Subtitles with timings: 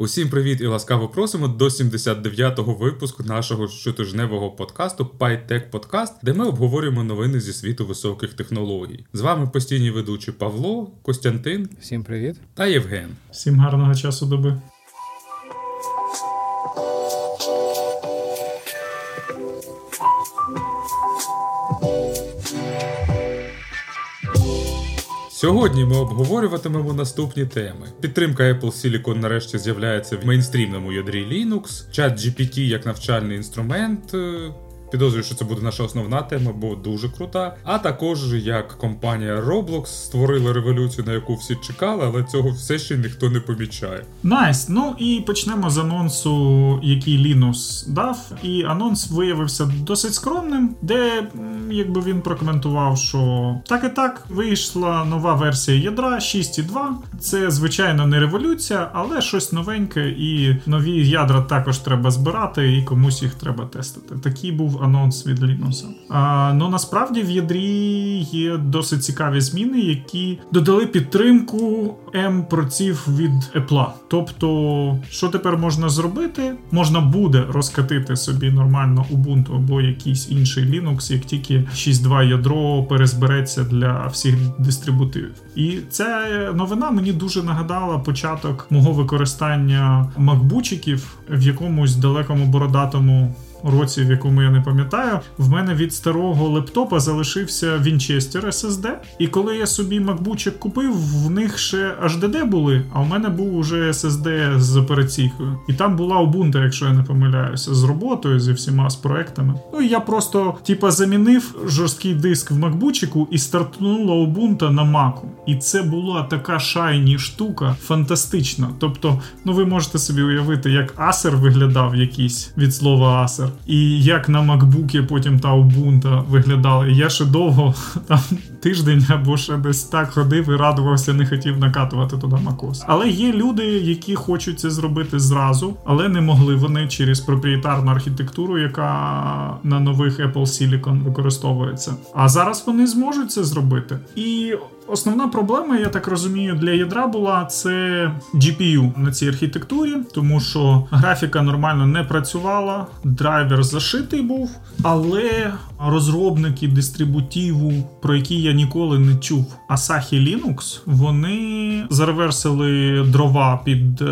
[0.00, 6.46] Усім привіт і ласкаво просимо до 79-го випуску нашого щотижневого подкасту PyTech Podcast, де ми
[6.46, 9.04] обговорюємо новини зі світу високих технологій.
[9.12, 11.68] З вами постійні ведучі Павло, Костянтин.
[11.80, 13.08] Всім привіт та Євген.
[13.30, 14.60] Всім гарного часу доби.
[25.40, 27.86] Сьогодні ми обговорюватимемо наступні теми.
[28.00, 34.14] Підтримка Apple Silicon нарешті з'являється в мейнстрімному ядрі Linux, ChatGPT як навчальний інструмент.
[34.90, 37.56] Підозрюю, що це буде наша основна тема, бо дуже крута.
[37.64, 42.96] А також як компанія Roblox створила революцію, на яку всі чекали, але цього все ще
[42.96, 44.04] ніхто не помічає.
[44.22, 44.58] Nice.
[44.58, 44.66] Nice.
[44.68, 48.18] Ну і почнемо з анонсу, який Linus дав.
[48.42, 51.28] І анонс виявився досить скромним, де
[51.70, 56.78] якби він прокоментував, що так і так вийшла нова версія ядра 6.2.
[57.20, 63.22] Це звичайно не революція, але щось новеньке, і нові ядра також треба збирати, і комусь
[63.22, 64.14] їх треба тестити.
[64.14, 65.84] Такий був анонс від Linux.
[66.10, 73.86] А, Ну насправді в ядрі є досить цікаві зміни, які додали підтримку М-проців від Apple.
[74.08, 76.54] Тобто, що тепер можна зробити?
[76.70, 83.64] Можна буде розкатити собі нормально Ubuntu або якийсь інший Linux, як тільки 6.2 ядро перезбереться
[83.64, 85.32] для всіх дистрибутивів.
[85.56, 94.02] І ця новина мені дуже нагадала початок мого використання макбучиків в якомусь далекому бородатому році,
[94.02, 98.88] в якому я не пам'ятаю, в мене від старого лептопа залишився Winchester SSD.
[99.18, 100.92] І коли я собі макбучик купив,
[101.26, 105.58] в них ще HDD були, а в мене був уже SSD з операційкою.
[105.68, 109.54] І там була Ubuntu, якщо я не помиляюся, з роботою, зі всіма з проектами.
[109.72, 115.28] Ну і я просто, типа, замінив жорсткий диск в макбучику і стартнула Ubuntu на маку.
[115.46, 118.68] І це була така шайні штука, фантастична.
[118.78, 123.22] Тобто, ну ви можете собі уявити, як Acer виглядав якийсь від слова
[123.66, 126.86] І як на макбукі потім та Ubuntu виглядала.
[126.86, 127.74] Я ще довго
[128.06, 128.20] там
[128.60, 132.84] тиждень або ще десь так ходив і радувався, не хотів накатувати туди macOS.
[132.86, 138.58] Але є люди, які хочуть це зробити зразу, але не могли вони через проприєтарну архітектуру,
[138.58, 138.88] яка
[139.62, 141.94] на нових Apple Silicon використовується.
[142.14, 143.98] А зараз вони зможуть це зробити.
[144.16, 144.54] І
[144.90, 147.70] Основна проблема, я так розумію, для ядра була це
[148.34, 154.50] GPU на цій архітектурі, тому що графіка нормально не працювала, драйвер зашитий був,
[154.82, 157.72] але розробники дистрибутиву,
[158.02, 164.04] про які я ніколи не чув, Asahi Linux, вони зареверсили дрова під е,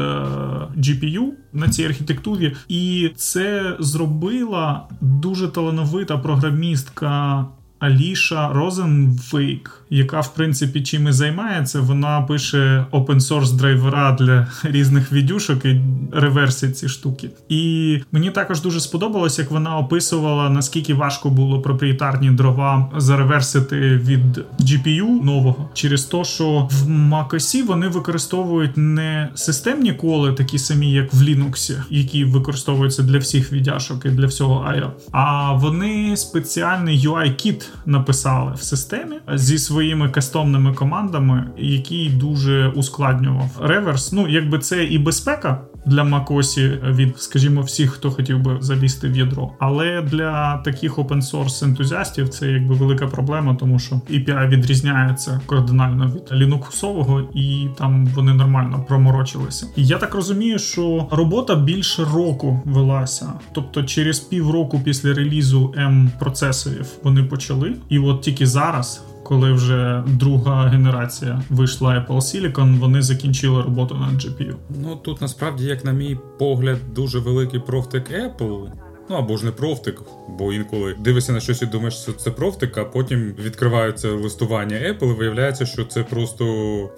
[0.76, 1.22] GPU
[1.52, 7.46] на цій архітектурі, і це зробила дуже талановита програмістка
[7.78, 15.12] Аліша Розенвейк, яка в принципі чим і займається, вона пише open source драйвера для різних
[15.12, 15.80] відюшок і
[16.12, 17.30] реверсить ці штуки.
[17.48, 24.38] І мені також дуже сподобалось, як вона описувала наскільки важко було проприєтарні дрова зареверсити від
[24.60, 31.14] GPU нового, через те, що в MacOS вони використовують не системні коли, такі самі, як
[31.14, 37.65] в Linux, які використовуються для всіх віддяшок і для всього IO, а вони спеціальний UI-кіт
[37.86, 44.12] написали в системі зі своїми кастомними командами, який дуже ускладнював реверс.
[44.12, 49.16] Ну, якби це і безпека для macOS від, скажімо, всіх, хто хотів би залізти в
[49.16, 49.52] ядро.
[49.58, 56.06] Але для таких open source ентузіастів це якби велика проблема, тому що API відрізняється кардинально
[56.06, 59.66] від лінуксового, і там вони нормально проморочилися.
[59.76, 66.10] І я так розумію, що робота більше року велася, тобто через півроку після релізу М
[66.18, 73.02] процесорів вони почали, і от тільки зараз коли вже друга генерація вийшла Apple Silicon, вони
[73.02, 74.54] закінчили роботу над GPU.
[74.82, 78.68] Ну тут насправді, як на мій погляд, дуже великий профтик Apple.
[79.10, 82.78] Ну або ж не профтик, бо інколи дивишся на щось і думаєш, що це профтик,
[82.78, 86.44] а потім відкривається листування Apple, і виявляється, що це просто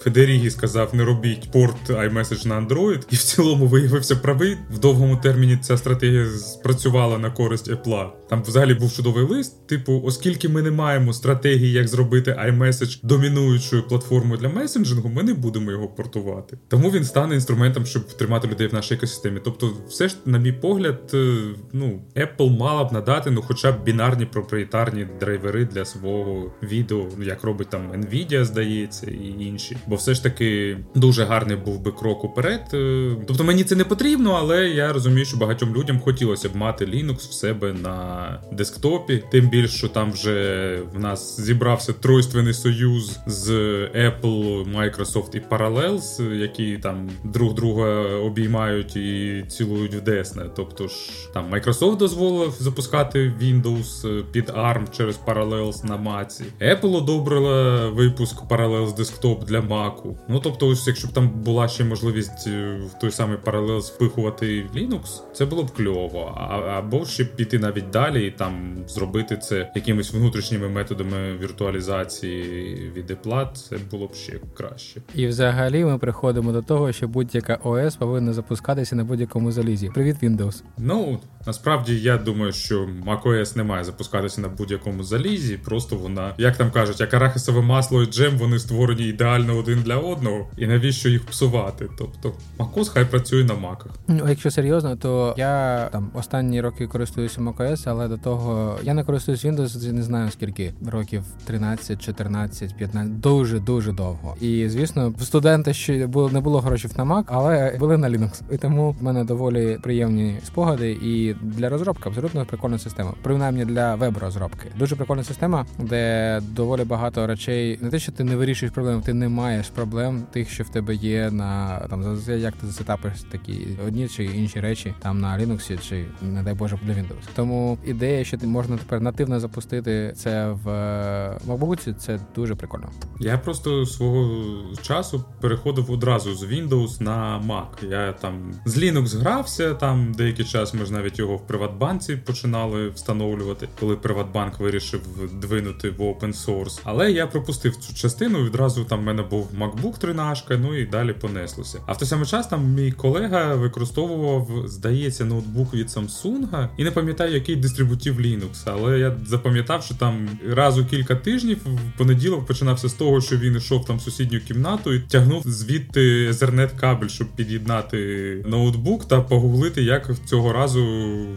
[0.01, 4.57] Федерігі сказав: не робіть порт iMessage на Android, і в цілому виявився правий.
[4.71, 8.09] В довгому терміні ця стратегія спрацювала на користь Apple.
[8.29, 9.67] Там взагалі був чудовий лист.
[9.67, 15.35] Типу, оскільки ми не маємо стратегії, як зробити iMessage домінуючою платформою для месенджингу, ми не
[15.35, 16.59] будемо його портувати.
[16.69, 19.41] Тому він стане інструментом, щоб тримати людей в нашій екосистемі.
[19.45, 21.37] Тобто, все ж, на мій погляд, е,
[21.73, 27.07] ну ну Apple мала б надати ну, хоча б бінарні проприєтарні драйвери для свого відео,
[27.23, 29.77] як робить там Nvidia, здається, і інші.
[29.87, 32.61] Бо все ж таки дуже гарний був би крок уперед.
[32.75, 36.85] Е, тобто мені це не потрібно, але я розумію, що багатьом людям хотілося б мати
[36.85, 39.23] Linux в себе на десктопі.
[39.33, 43.51] Тим більше, що там вже в нас зібрався тройственний союз з
[43.95, 50.43] Apple, Microsoft і Parallels, які там друг друга обіймають і цілують в десне.
[50.57, 50.95] Тобто ж
[51.35, 56.45] там Microsoft дозволив запускати Windows під ARM через Parallels на Маці.
[56.61, 60.15] Apple одобрила випуск Parallels Desktop для Mac.
[60.29, 64.67] Ну тобто, ось якщо б там була ще можливість е, в той самий Parallels впихувати
[64.77, 66.35] Linux, це було б кльово.
[66.37, 73.11] А, або ще піти навіть далі і там зробити це якимись внутрішніми методами віртуалізації від
[73.11, 75.01] Apple, це було б ще краще.
[75.15, 79.91] І взагалі ми приходимо до того, що будь-яка ОС повинна запускатися на будь-якому залізі.
[79.95, 80.63] Привіт, Windows.
[80.79, 85.57] Ну насправді я думаю, що macOS не має запускатися на будь-якому залізі.
[85.57, 89.97] Просто вона, як там кажуть, як арахісове масло і джем, вони створені ідеально один для
[89.97, 90.47] одного.
[90.57, 91.89] І навіщо їх псувати?
[91.99, 93.93] Тобто macOS хай працює на маках.
[94.09, 99.05] Ну, якщо серйозно, то я там останні роки користуюся macOS, але до того я не
[99.05, 104.35] користуюсь Windows, не знаю скільки років 13, 14, 15, дуже дуже довго.
[104.41, 108.43] І звісно, студенти ще було не було грошей на Mac, але були на Linux.
[108.51, 110.91] І тому в мене доволі приємні спогади.
[110.91, 113.15] І для розробки абсолютно прикольна система.
[113.23, 114.73] Принаймні для веб-розробки.
[114.79, 117.79] Дуже прикольна система, де доволі багато речей.
[117.83, 120.95] Не те, що ти не вирішуєш проблем, ти не маєш проблем тих, що в тебе
[120.95, 126.05] є на там як ти засетапиш такі одні чи інші речі там на Linux чи
[126.23, 127.29] не дай Боже для Windows.
[127.35, 132.91] Тому ідея, що ти можна тепер нативно запустити це в е, MacBook, це дуже прикольно.
[133.21, 137.91] Я просто свого часу переходив одразу з Windows на Mac.
[137.91, 142.89] Я там з Linux грався, там деякий час ми ж навіть його в Приватбанці починали
[142.89, 145.01] встановлювати, коли Приватбанк вирішив
[145.41, 146.81] двинути в open source.
[146.85, 148.45] Але я пропустив цю частину.
[148.45, 151.81] Відразу там в мене був MacBook 13, ну і далі понеслося.
[151.87, 156.91] А в той самий час там мій колега використовував, здається, ноутбук від Samsung і не
[156.91, 158.63] пам'ятаю, який дистрибутив Linux.
[158.65, 163.37] Але я запам'ятав, що там раз у кілька тижнів в понеділок починався з того, що
[163.37, 167.99] він йшов там в сусідню кімнату і тягнув звідти Ethernet кабель, щоб під'єднати
[168.47, 170.85] ноутбук та погуглити, як цього разу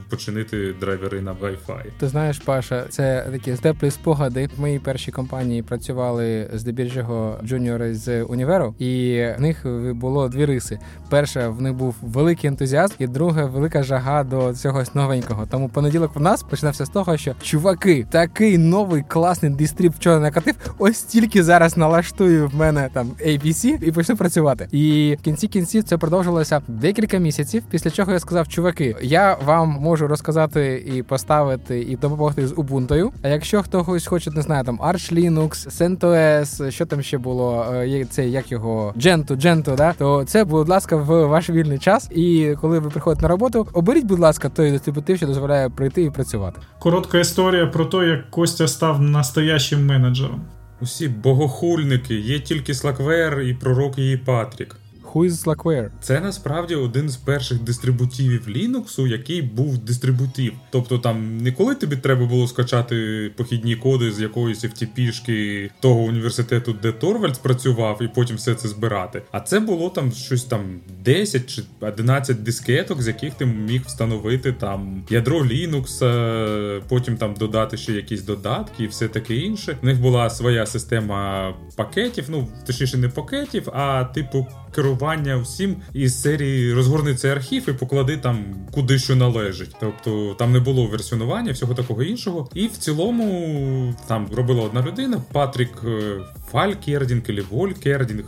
[0.09, 1.83] починити драйвери на Wi-Fi.
[2.00, 4.50] Ти знаєш, Паша, це такі теплі спогади.
[4.57, 9.65] В моїй першій компанії працювали здебільшого джуніори з універу, і в них
[9.95, 10.80] було дві риси.
[11.09, 15.45] Перша в них був великий ентузіазм, і друга велика жага до цього новенького.
[15.51, 20.56] Тому понеділок в нас починався з того, що чуваки, такий новий класний дистріб вчора накатив.
[20.77, 24.68] Ось тільки зараз налаштую в мене там ABC і почну працювати.
[24.71, 27.63] І в кінці кінців це продовжилося декілька місяців.
[27.69, 33.09] Після чого я сказав, чуваки, я вам можу розказати і поставити, і допомогти з Ubuntu.
[33.21, 38.05] А якщо хтось хоче, не знаю, там Arch Linux, CentOS, що там ще було, е,
[38.09, 42.09] це як його Gentoo, Gentoo, да, то це, будь ласка, в ваш вільний час.
[42.11, 46.09] І коли ви приходите на роботу, оберіть, будь ласка, той дистрибутив, що дозволяє прийти і
[46.09, 46.61] працювати.
[46.79, 50.41] Коротка історія про те, як Костя став настоящим менеджером.
[50.81, 54.80] Усі богохульники, є тільки Slackware і пророк її Патрік.
[55.13, 55.89] Who is Slackware?
[56.01, 60.53] Це насправді один з перших дистрибутивів Linux, який був дистрибутив.
[60.69, 66.75] Тобто там не коли тобі треба було скачати похідні коди з якоїсь FTP-шки того університету,
[66.81, 69.21] де Торвальдс працював, і потім все це збирати.
[69.31, 74.53] А це було там щось там 10 чи 11 дискеток, з яких ти міг встановити
[74.53, 79.77] там ядро Linux, е, потім там додати ще якісь додатки і все таке інше.
[79.83, 85.00] У них була своя система пакетів, ну точніше не пакетів, а типу керування
[85.42, 89.75] всім із серії розгорни цей архів і поклади там куди що належить.
[89.79, 92.50] Тобто там не було версіонування, всього такого іншого.
[92.53, 96.20] І в цілому там робила одна людина, Патрік е,
[96.51, 97.74] Фаль Кердінг чи Воль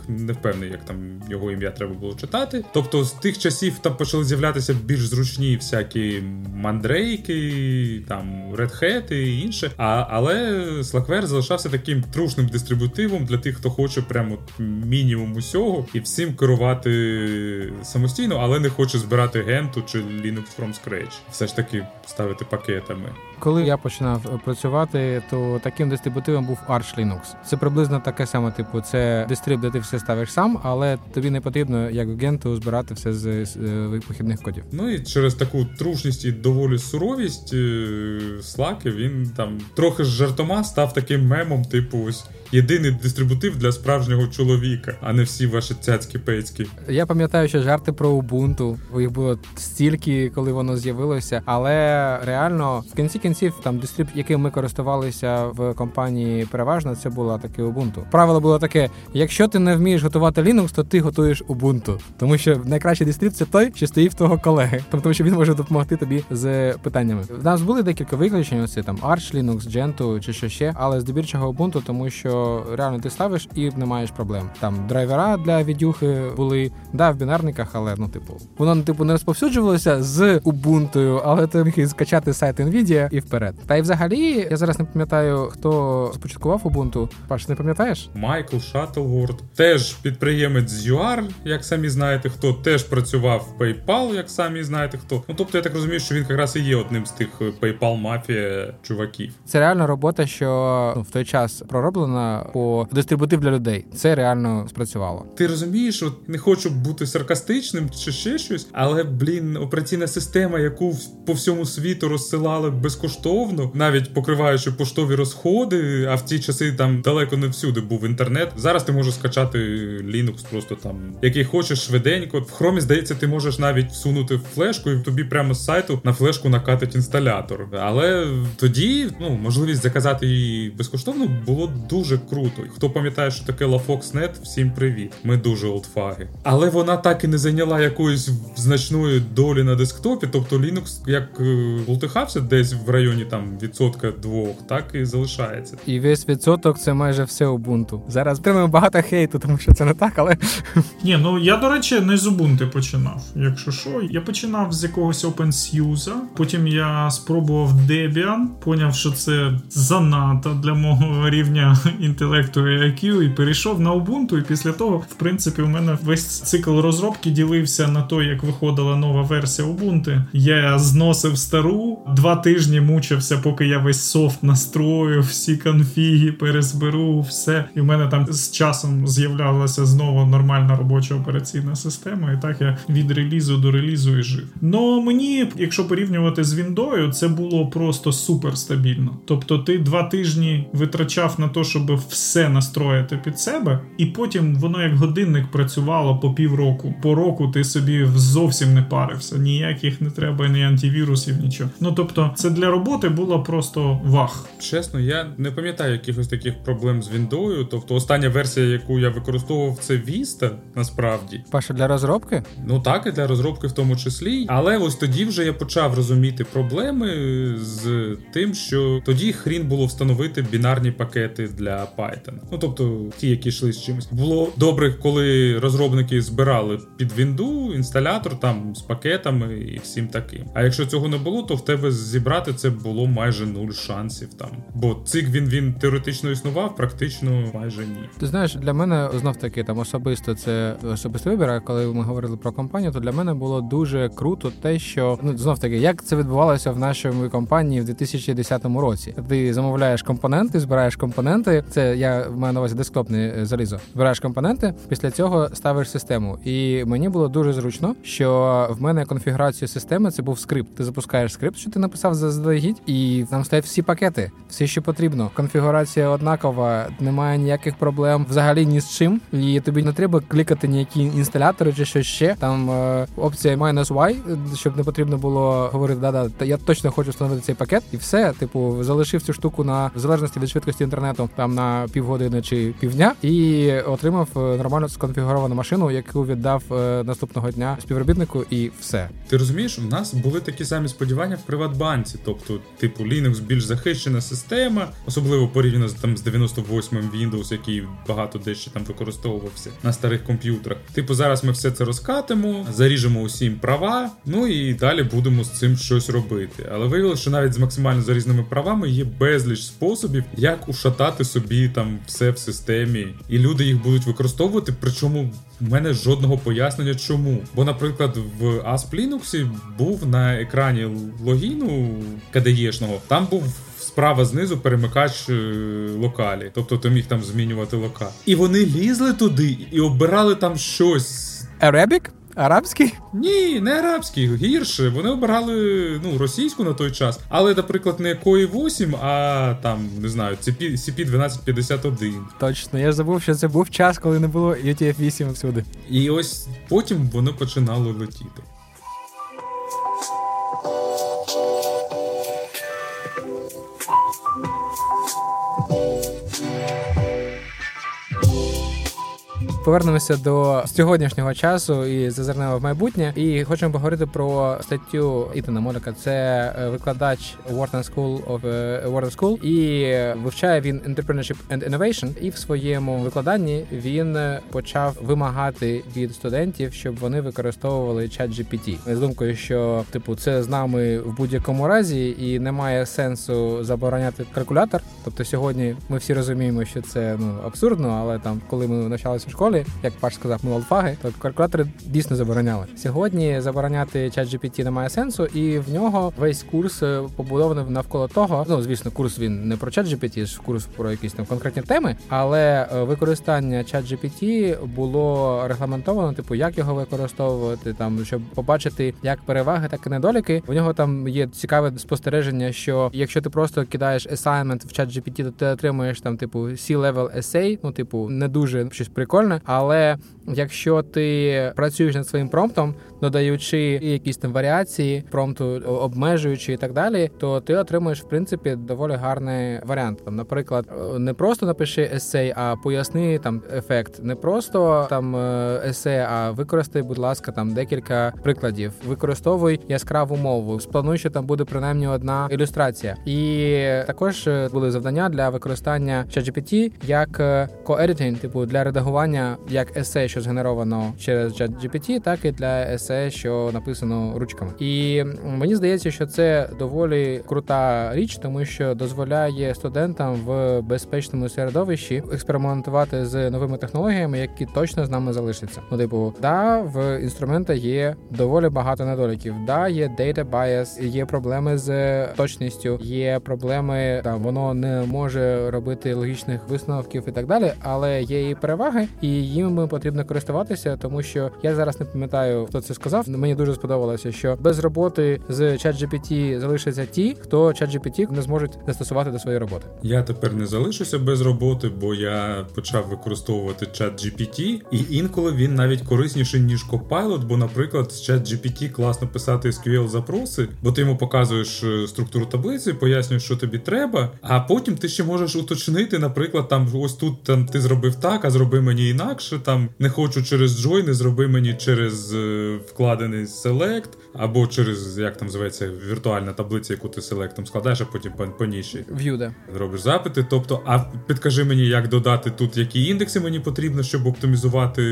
[0.08, 2.64] не впевнений, як там його ім'я треба було читати.
[2.72, 6.22] Тобто з тих часів там почали з'являтися більш зручні всякі
[6.54, 9.70] мандрейки, там Hat і інше.
[9.76, 10.34] А, Але
[10.80, 17.72] Slackware залишався таким трушним дистрибутивом для тих, хто хоче прямо мінімум усього і всім керувати
[17.82, 21.12] самостійно, але не хоче збирати генту чи Linux from scratch.
[21.30, 23.08] Все ж таки ставити пакетами.
[23.44, 27.20] Коли я починав працювати, то таким дистрибутивом був Arch Linux.
[27.46, 31.40] Це приблизно таке саме, типу, це дистриб, де ти все ставиш сам, але тобі не
[31.40, 33.56] потрібно, як генту, збирати все з, з
[34.08, 34.64] похідних кодів.
[34.72, 41.26] Ну і через таку трушність і доволі суровість Slack, він там трохи жартома став таким
[41.26, 42.24] мемом, типу, ось
[42.54, 46.66] єдиний дистрибутив для справжнього чоловіка, а не всі ваші цяцькі пецькі.
[46.88, 51.74] Я пам'ятаю, що жарти про Ubuntu, їх було стільки, коли воно з'явилося, але
[52.24, 57.62] реально в кінці кінців там дистриб, яким ми користувалися в компанії, переважно це була таке
[57.62, 58.10] Ubuntu.
[58.10, 61.98] Правило було таке: якщо ти не вмієш готувати Linux, то ти готуєш Ubuntu.
[62.18, 65.54] тому що найкращий дистриб це той, що стоїть в того колеги, тому що він може
[65.54, 67.22] допомогти тобі з питаннями.
[67.40, 71.52] В нас були декілька виключень, оце там Arch Linux, Gentoo чи що ще, але здебільшого
[71.52, 74.50] Ubuntu, тому що реально ти ставиш і не маєш проблем.
[74.60, 80.02] Там драйвера для відюхи були, да, в бінарниках, але ну, типу, воно типу не розповсюджувалося
[80.02, 83.54] з Ubuntu, але ти міг скачати сайт Nvidia і вперед.
[83.66, 87.08] Та й взагалі, я зараз не пам'ятаю, хто започаткував Ubuntu.
[87.28, 88.10] Паш, не пам'ятаєш?
[88.14, 94.30] Майкл Шаттлворд, теж підприємець з UR, як самі знаєте, хто теж працював в PayPal, як
[94.30, 95.22] самі знаєте хто.
[95.28, 97.28] Ну тобто я так розумію, що він якраз і є одним з тих
[97.62, 99.32] PayPal мафія чуваків.
[99.46, 103.86] Це реально робота, що ну, в той час пророблена по дистрибутив для людей.
[103.94, 105.26] Це реально спрацювало.
[105.36, 110.96] Ти розумієш, от не хочу бути саркастичним чи ще щось, але блін, операційна система, яку
[111.26, 116.06] по всьому світу розсилали безкоштовно, навіть покриваючи поштові розходи.
[116.10, 118.52] А в ті часи там далеко не всюди був інтернет.
[118.56, 119.58] Зараз ти можеш скачати
[119.98, 122.40] Linux, просто там який хочеш швиденько.
[122.40, 126.48] В хромі здається, ти можеш навіть всунути флешку, і тобі прямо з сайту на флешку
[126.48, 127.68] накатить інсталятор.
[127.80, 128.26] Але
[128.56, 132.62] тоді ну можливість заказати її безкоштовно було дуже круто.
[132.76, 135.12] Хто пам'ятає, що таке LaFoxNet, всім привіт.
[135.24, 136.28] Ми дуже олдфаги.
[136.42, 140.26] Але вона так і не зайняла якоїсь значної долі на десктопі.
[140.32, 141.40] Тобто Linux як
[141.86, 145.76] бултихався десь в районі там відсотка двох, так і залишається.
[145.86, 148.00] І весь відсоток це майже все Ubuntu.
[148.08, 150.36] Зараз отримуємо багато хейту, тому що це не так, але
[151.04, 153.22] ні, ну я до речі не з Ubuntu починав.
[153.36, 160.60] Якщо що, я починав з якогось OpenSUSE, потім я спробував Debian, поняв, що це занадто
[160.62, 165.62] для мого рівня інтелекту і IQ, і перейшов на Ubuntu, і після того, в принципі,
[165.62, 170.22] у мене весь цикл розробки ділився на то, як виходила нова версія Ubuntu.
[170.32, 177.64] Я зносив стару, два тижні мучився, поки я весь софт настрою, всі конфіги перезберу, все.
[177.76, 182.32] І в мене там з часом з'являлася знову нормальна робоча операційна система.
[182.32, 184.44] І так я від релізу до релізу і жив.
[184.60, 189.16] Но мені, якщо порівнювати з Віндою, це було просто супер стабільно.
[189.24, 194.82] Тобто, ти два тижні витрачав на те, щоб все настроїти під себе, і потім воно
[194.82, 196.94] як годинник працювало по півроку.
[197.02, 199.36] По року ти собі зовсім не парився.
[199.38, 201.70] Ніяких не треба, ні антивірусів, нічого.
[201.80, 204.48] Ну тобто, це для роботи було просто вах.
[204.58, 207.64] Чесно, я не пам'ятаю якихось таких проблем з Віндою.
[207.64, 211.44] Тобто, остання версія, яку я використовував, це Vista, насправді.
[211.50, 212.42] Паша для розробки?
[212.66, 214.46] Ну так, і для розробки в тому числі.
[214.48, 217.08] Але ось тоді вже я почав розуміти проблеми
[217.58, 222.34] з тим, що тоді хрін було встановити бінарні пакети для Python.
[222.52, 224.08] Ну тобто ті, які йшли з чимось.
[224.12, 230.44] Було добре, коли розробники збирали під Вінду інсталятор там з пакетами і всім таким.
[230.54, 234.50] А якщо цього не було, то в тебе зібрати це було майже нуль шансів там.
[234.74, 238.08] Бо цик він він теоретично існував, практично майже ні.
[238.20, 241.50] Ти знаєш, для мене знов таки там особисто це особистий вибір.
[241.50, 245.38] А коли ми говорили про компанію, то для мене було дуже круто те, що ну
[245.38, 249.14] знов таки, як це відбувалося в нашій компанії в 2010 році.
[249.28, 251.64] Ти замовляєш компоненти, збираєш компоненти.
[251.74, 253.80] Це я маю на увазі десктопне залізо.
[253.94, 256.38] Збираєш компоненти, після цього ставиш систему.
[256.44, 260.76] І мені було дуже зручно, що в мене конфігурація системи це був скрипт.
[260.76, 265.30] Ти запускаєш скрипт, що ти написав заздалегідь, і там стоять всі пакети, все, що потрібно.
[265.34, 269.20] Конфігурація однакова, немає ніяких проблем взагалі ні з чим.
[269.32, 272.36] І тобі не треба клікати ніякі інсталятори чи щось ще.
[272.38, 277.54] Там е, опція -y, щоб не потрібно було говорити, да-да, я точно хочу встановити цей
[277.54, 278.32] пакет, і все.
[278.32, 283.14] Типу, залишив цю штуку на в залежності від швидкості інтернету там на півгодини чи півдня,
[283.22, 289.08] і отримав е, нормально сконфігуровану машину, яку віддав е, наступного дня співробітнику, і все.
[289.28, 294.20] Ти розумієш, у нас були такі самі сподівання в Приватбанці, тобто, типу, Linux більш захищена
[294.20, 300.24] система, особливо порівняно з там з 98-м Windows, який багато дещо там використовувався на старих
[300.24, 300.78] комп'ютерах.
[300.92, 305.76] Типу, зараз ми все це розкатимо, заріжемо усім права, ну і далі будемо з цим
[305.76, 306.68] щось робити.
[306.72, 311.98] Але виявилося, що навіть з максимально зарізними правами є безліч способів, як ушатати собі там
[312.06, 314.74] все в системі, і люди їх будуть використовувати.
[314.80, 315.30] Причому
[315.60, 317.38] в мене жодного пояснення, чому.
[317.54, 320.88] Бо, наприклад, в ASP Linux був на екрані
[321.24, 321.94] логіну
[322.32, 323.44] КДЄшного, там був.
[323.80, 325.28] Справа знизу перемикач
[325.98, 328.10] локалі, тобто ти міг там змінювати локаль.
[328.26, 331.42] І вони лізли туди і обирали там щось.
[331.60, 332.00] Arabic?
[332.34, 332.94] Арабський?
[333.12, 334.88] Ні, не арабський, гірше.
[334.88, 335.54] Вони обирали
[336.04, 341.06] ну, російську на той час, але, наприклад, не Кої 8, а там не знаю, CP
[341.06, 342.14] 1251.
[342.40, 345.64] Точно, я забув, що це був час, коли не було UTF-8 всюди.
[345.90, 348.42] І ось потім вони починали летіти.
[359.64, 363.12] Повернемося до сьогоднішнього часу і зазирнемо в майбутнє.
[363.16, 365.92] І хочемо поговорити про статтю Ітана Моліка.
[365.92, 366.12] Це
[366.58, 369.44] е, викладач Wharton School of е, Wharton School.
[369.44, 372.20] і вивчає він entrepreneurship and innovation.
[372.20, 374.18] І в своєму викладанні він
[374.50, 378.94] почав вимагати від студентів, щоб вони використовували чат GPT.
[378.94, 384.80] з думкою, що типу це з нами в будь-якому разі, і немає сенсу забороняти калькулятор.
[385.04, 389.30] Тобто сьогодні ми всі розуміємо, що це ну абсурдно, але там, коли ми навчалися в
[389.30, 392.66] школі школі, як Паш сказав, ми олдфаги, то калькулятори дійсно забороняли.
[392.76, 398.46] Сьогодні забороняти чат GPT немає сенсу, і в нього весь курс е, побудований навколо того.
[398.48, 401.96] Ну звісно, курс він не про чат GPT, ж курс про якісь там конкретні теми,
[402.08, 409.22] але е, використання чат GPT було регламентовано, типу, як його використовувати, там щоб побачити як
[409.22, 410.42] переваги, так і недоліки.
[410.46, 415.24] В нього там є цікаве спостереження, що якщо ти просто кидаєш assignment в чат GPT,
[415.24, 419.96] то ти отримуєш там, типу, C-level essay, ну типу, не дуже щось прикольне але
[420.26, 427.10] якщо ти працюєш над своїм промптом, додаючи якісь там варіації, промпту обмежуючи і так далі,
[427.18, 430.04] то ти отримуєш в принципі доволі гарний варіант.
[430.04, 430.66] Там, наприклад,
[430.98, 436.82] не просто напиши есей, а поясни там ефект, не просто там е, есей, а використай,
[436.82, 438.72] будь ласка, там декілька прикладів.
[438.86, 440.60] Використовуй яскраву мову.
[440.60, 442.96] Сплануй, що там буде принаймні одна ілюстрація.
[443.06, 447.20] І також е, були завдання для використання ChatGPT як
[447.64, 453.50] коедітинг, типу для редагування як есе, що згенеровано через ChatGPT, так і для есе, що
[453.52, 454.52] написано ручками.
[454.58, 462.02] І мені здається, що це доволі крута річ, тому що дозволяє студентам в безпечному середовищі
[462.12, 465.60] експериментувати з новими технологіями, які точно з нами залишаться.
[465.70, 469.34] Ну, типу, да, в інструмента є доволі багато недоліків.
[469.46, 475.94] Да, є data bias, є проблеми з точністю, є проблеми, там воно не може робити
[475.94, 481.30] логічних висновків і так далі, але є і переваги і їм потрібно користуватися, тому що
[481.42, 483.08] я зараз не пам'ятаю, хто це сказав.
[483.08, 489.10] Мені дуже сподобалося, що без роботи з ChatGPT залишаться ті, хто ChatGPT не зможуть застосувати
[489.10, 489.66] до своєї роботи.
[489.82, 495.80] Я тепер не залишуся без роботи, бо я почав використовувати ChatGPT, і інколи він навіть
[495.82, 501.64] корисніший ніж Copilot, бо, наприклад, з ChatGPT класно писати SQL запроси, бо ти йому показуєш
[501.64, 506.68] е, структуру таблиці, пояснюєш, що тобі треба, а потім ти ще можеш уточнити, наприклад, там
[506.74, 509.38] ось тут там ти зробив так, а зроби мені інакше.
[509.38, 515.26] Там не хочу через join, зроби мені через е, вкладений select, або через як там
[515.26, 518.84] називається віртуальна таблиця, яку ти селектом складаєш, а потім по, по ніші
[519.18, 519.34] да.
[519.58, 520.26] робиш запити.
[520.30, 524.82] Тобто, а підкажи мені, як додати тут, які індекси мені потрібно, щоб оптимізувати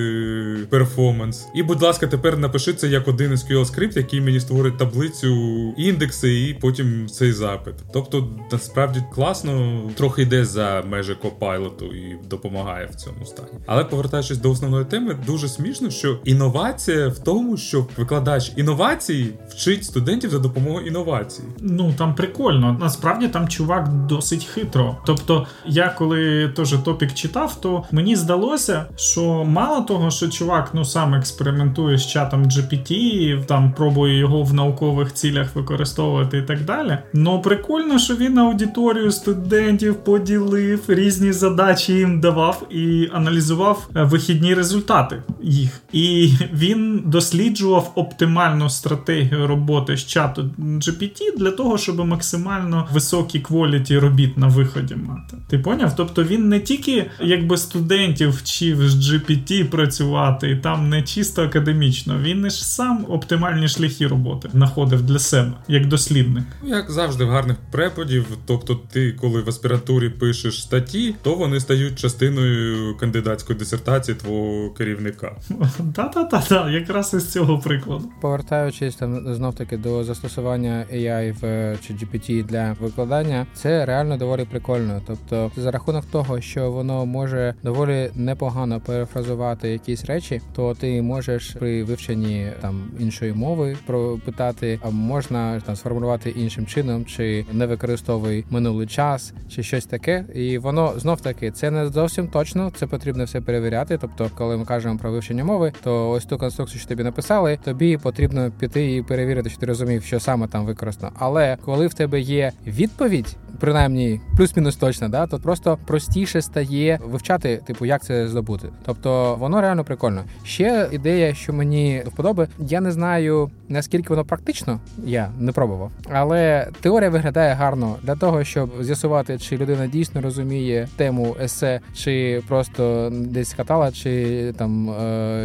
[0.71, 1.47] перформанс.
[1.55, 5.35] І, будь ласка, тепер напиши це як один SQL скрипт, який мені створить таблицю
[5.77, 7.75] індекси, і потім цей запит.
[7.93, 13.49] Тобто, насправді класно, трохи йде за межі Copilot і допомагає в цьому стані.
[13.67, 19.85] Але повертаючись до основної теми, дуже смішно, що інновація в тому, що викладач інновацій вчить
[19.85, 21.43] студентів за допомогою інновацій.
[21.61, 22.77] Ну там прикольно.
[22.81, 24.97] Насправді там чувак досить хитро.
[25.07, 30.85] Тобто, я коли теж топік читав, то мені здалося, що мало того, що чувак ну
[30.85, 36.99] сам експериментує з чатом GPT, там пробує його в наукових цілях використовувати і так далі.
[37.13, 44.55] Ну прикольно, що він аудиторію студентів поділив, різні задачі їм давав і аналізував е, вихідні
[44.55, 45.81] результати їх.
[45.93, 47.52] І він досліджував
[47.95, 54.95] оптимальну стратегію роботи з чату GPT для того, щоб максимально високі кваліті робіт на виході
[54.95, 55.37] мати.
[55.49, 55.97] Ти поняв?
[55.97, 62.19] Тобто він не тільки якби студентів вчив з GPT працювати, і там не чисто академічно,
[62.19, 66.45] він ж сам оптимальні шляхи роботи знаходив для себе як дослідник.
[66.65, 68.27] Як завжди, в гарних преподів.
[68.47, 75.37] Тобто, ти, коли в аспірантурі пишеш статті, то вони стають частиною кандидатської дисертації твого керівника.
[75.95, 78.11] Та-та-та, якраз із цього прикладу.
[78.21, 81.45] Повертаючись там знов таки до застосування AI в
[81.91, 85.01] GPT для викладання, це реально доволі прикольно.
[85.07, 91.51] Тобто, за рахунок того, що воно може доволі непогано перефразувати якісь речі, то ти можеш
[91.51, 98.45] при вивченні там іншої мови пропитати, а можна там сформулювати іншим чином, чи не використовуй
[98.51, 100.25] минулий час, чи щось таке.
[100.35, 102.73] І воно знов таки це не зовсім точно.
[102.77, 103.99] Це потрібно все перевіряти.
[104.01, 107.97] Тобто, коли ми кажемо про вивчення мови, то ось ту конструкцію, що тобі написали, тобі
[107.97, 111.13] потрібно піти і перевірити, що ти розумів, що саме там використано.
[111.19, 117.61] Але коли в тебе є відповідь, принаймні плюс-мінус точно, да, то просто простіше стає вивчати,
[117.67, 118.69] типу, як це здобути.
[118.85, 120.25] Тобто воно реально прикольно.
[120.45, 126.69] Ще ідея, що мені вподоби, я не знаю наскільки воно практично, я не пробував, але
[126.81, 133.11] теорія виглядає гарно для того, щоб з'ясувати, чи людина дійсно розуміє тему есе, чи просто
[133.13, 134.95] десь катала, чи там е,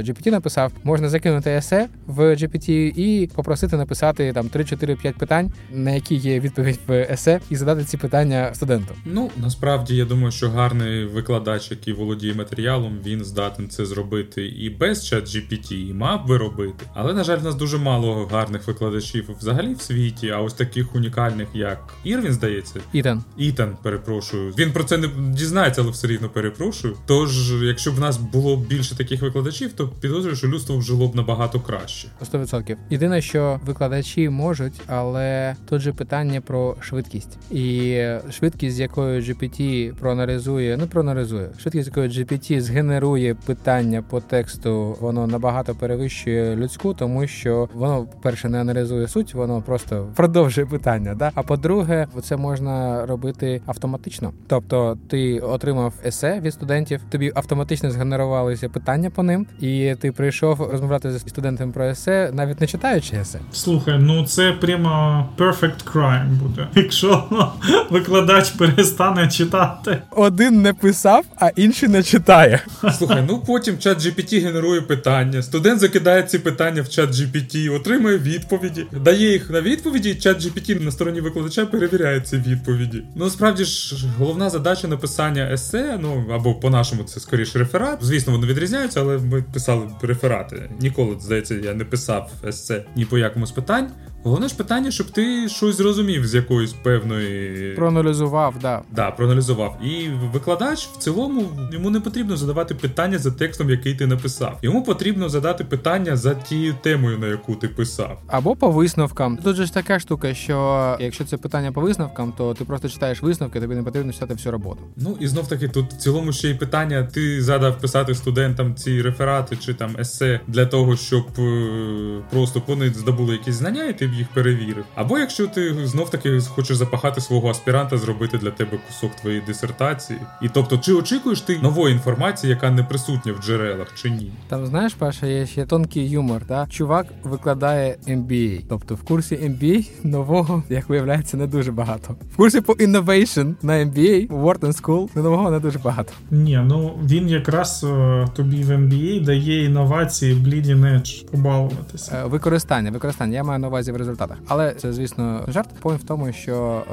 [0.01, 0.71] GPT написав.
[0.83, 1.76] Можна закинути есе
[2.07, 7.55] в GPT і попросити написати там 3-4-5 питань, на які є відповідь в есе, і
[7.55, 8.93] задати ці питання студенту.
[9.05, 14.69] Ну насправді я думаю, що гарний викладач, який володіє матеріалом, він здатен це зробити і
[14.69, 16.85] без чат GPT, і мав би робити.
[16.93, 20.95] Але на жаль, в нас дуже мало гарних викладачів взагалі в світі, а ось таких
[20.95, 23.23] унікальних, як Ірвін, здається, Ітан.
[23.37, 24.53] Ітан, перепрошую.
[24.57, 26.97] Він про це не дізнається, але все рівно перепрошую.
[27.05, 31.15] Тож, якщо б в нас було більше таких викладачів, то підозрюю, що людство вжило б
[31.15, 32.07] набагато краще.
[32.33, 32.77] 100%.
[32.89, 39.93] Єдине, що викладачі можуть, але тут же питання про швидкість і швидкість, з якою GPT
[39.93, 46.93] проаналізує, ну проаналізує, швидкість, з якою GPT згенерує питання по тексту, воно набагато перевищує людську,
[46.93, 51.15] тому що воно, перше, не аналізує суть, воно просто продовжує питання.
[51.15, 51.31] Да?
[51.35, 54.33] А по-друге, це можна робити автоматично.
[54.47, 60.61] Тобто, ти отримав есе від студентів, тобі автоматично згенерувалися питання по ним, і ти прийшов
[60.71, 63.39] розмовляти зі студентом про есе, навіть не читаючи есе.
[63.51, 66.67] Слухай, ну це прямо perfect crime буде.
[66.75, 67.23] Якщо
[67.89, 70.01] викладач перестане читати.
[70.11, 72.59] Один не писав, а інший не читає.
[72.97, 75.41] Слухай, ну потім чат GPT генерує питання.
[75.41, 80.15] Студент закидає ці питання в чат GPT, отримує відповіді, дає їх на відповіді.
[80.15, 83.03] Чат GPT на стороні викладача перевіряє ці відповіді.
[83.15, 87.99] Ну справді ж головна задача написання есе, ну або по-нашому це скоріше реферат.
[88.01, 90.69] Звісно, вони відрізняються, але ми писали реферати.
[90.79, 93.91] Ніколи здається, я не писав есе ні по якому з питань.
[94.27, 98.81] Головне ж питання, щоб ти щось зрозумів з якоїсь певної проаналізував, да.
[98.91, 99.77] Да, проаналізував.
[99.83, 104.59] І викладач в цілому йому не потрібно задавати питання за текстом, який ти написав.
[104.61, 108.21] Йому потрібно задати питання за тією темою, на яку ти писав.
[108.27, 109.37] Або по висновкам.
[109.37, 113.21] Тут же ж така штука, що якщо це питання по висновкам, то ти просто читаєш
[113.21, 114.79] висновки, тобі не потрібно читати всю роботу.
[114.97, 119.01] Ну і знов таки, тут в цілому ще й питання: ти задав писати студентам ці
[119.01, 124.07] реферати чи там есе для того, щоб е- просто вони здобули якісь знання, і ти
[124.17, 124.85] їх перевірив.
[124.95, 130.19] Або якщо ти знов таки хочеш запахати свого аспіранта, зробити для тебе кусок твоєї дисертації.
[130.41, 134.31] І тобто, чи очікуєш ти нової інформації, яка не присутня в джерелах, чи ні?
[134.47, 136.41] Там знаєш, Паша, є ще тонкий юмор.
[136.47, 136.67] Да?
[136.69, 138.61] Чувак викладає MBA.
[138.69, 142.15] Тобто в курсі MBA нового, як виявляється, не дуже багато.
[142.33, 146.13] В курсі по innovation на MBA, Wharton School, нового не дуже багато.
[146.31, 152.23] Ні, ну він якраз е, тобі в MBA дає інновації Bleeding Edge побалуватися.
[152.25, 153.35] Е, використання, використання.
[153.35, 154.37] Я маю на увазі результатах.
[154.47, 155.69] Але це, звісно, жарт.
[155.83, 156.83] Point в тому, що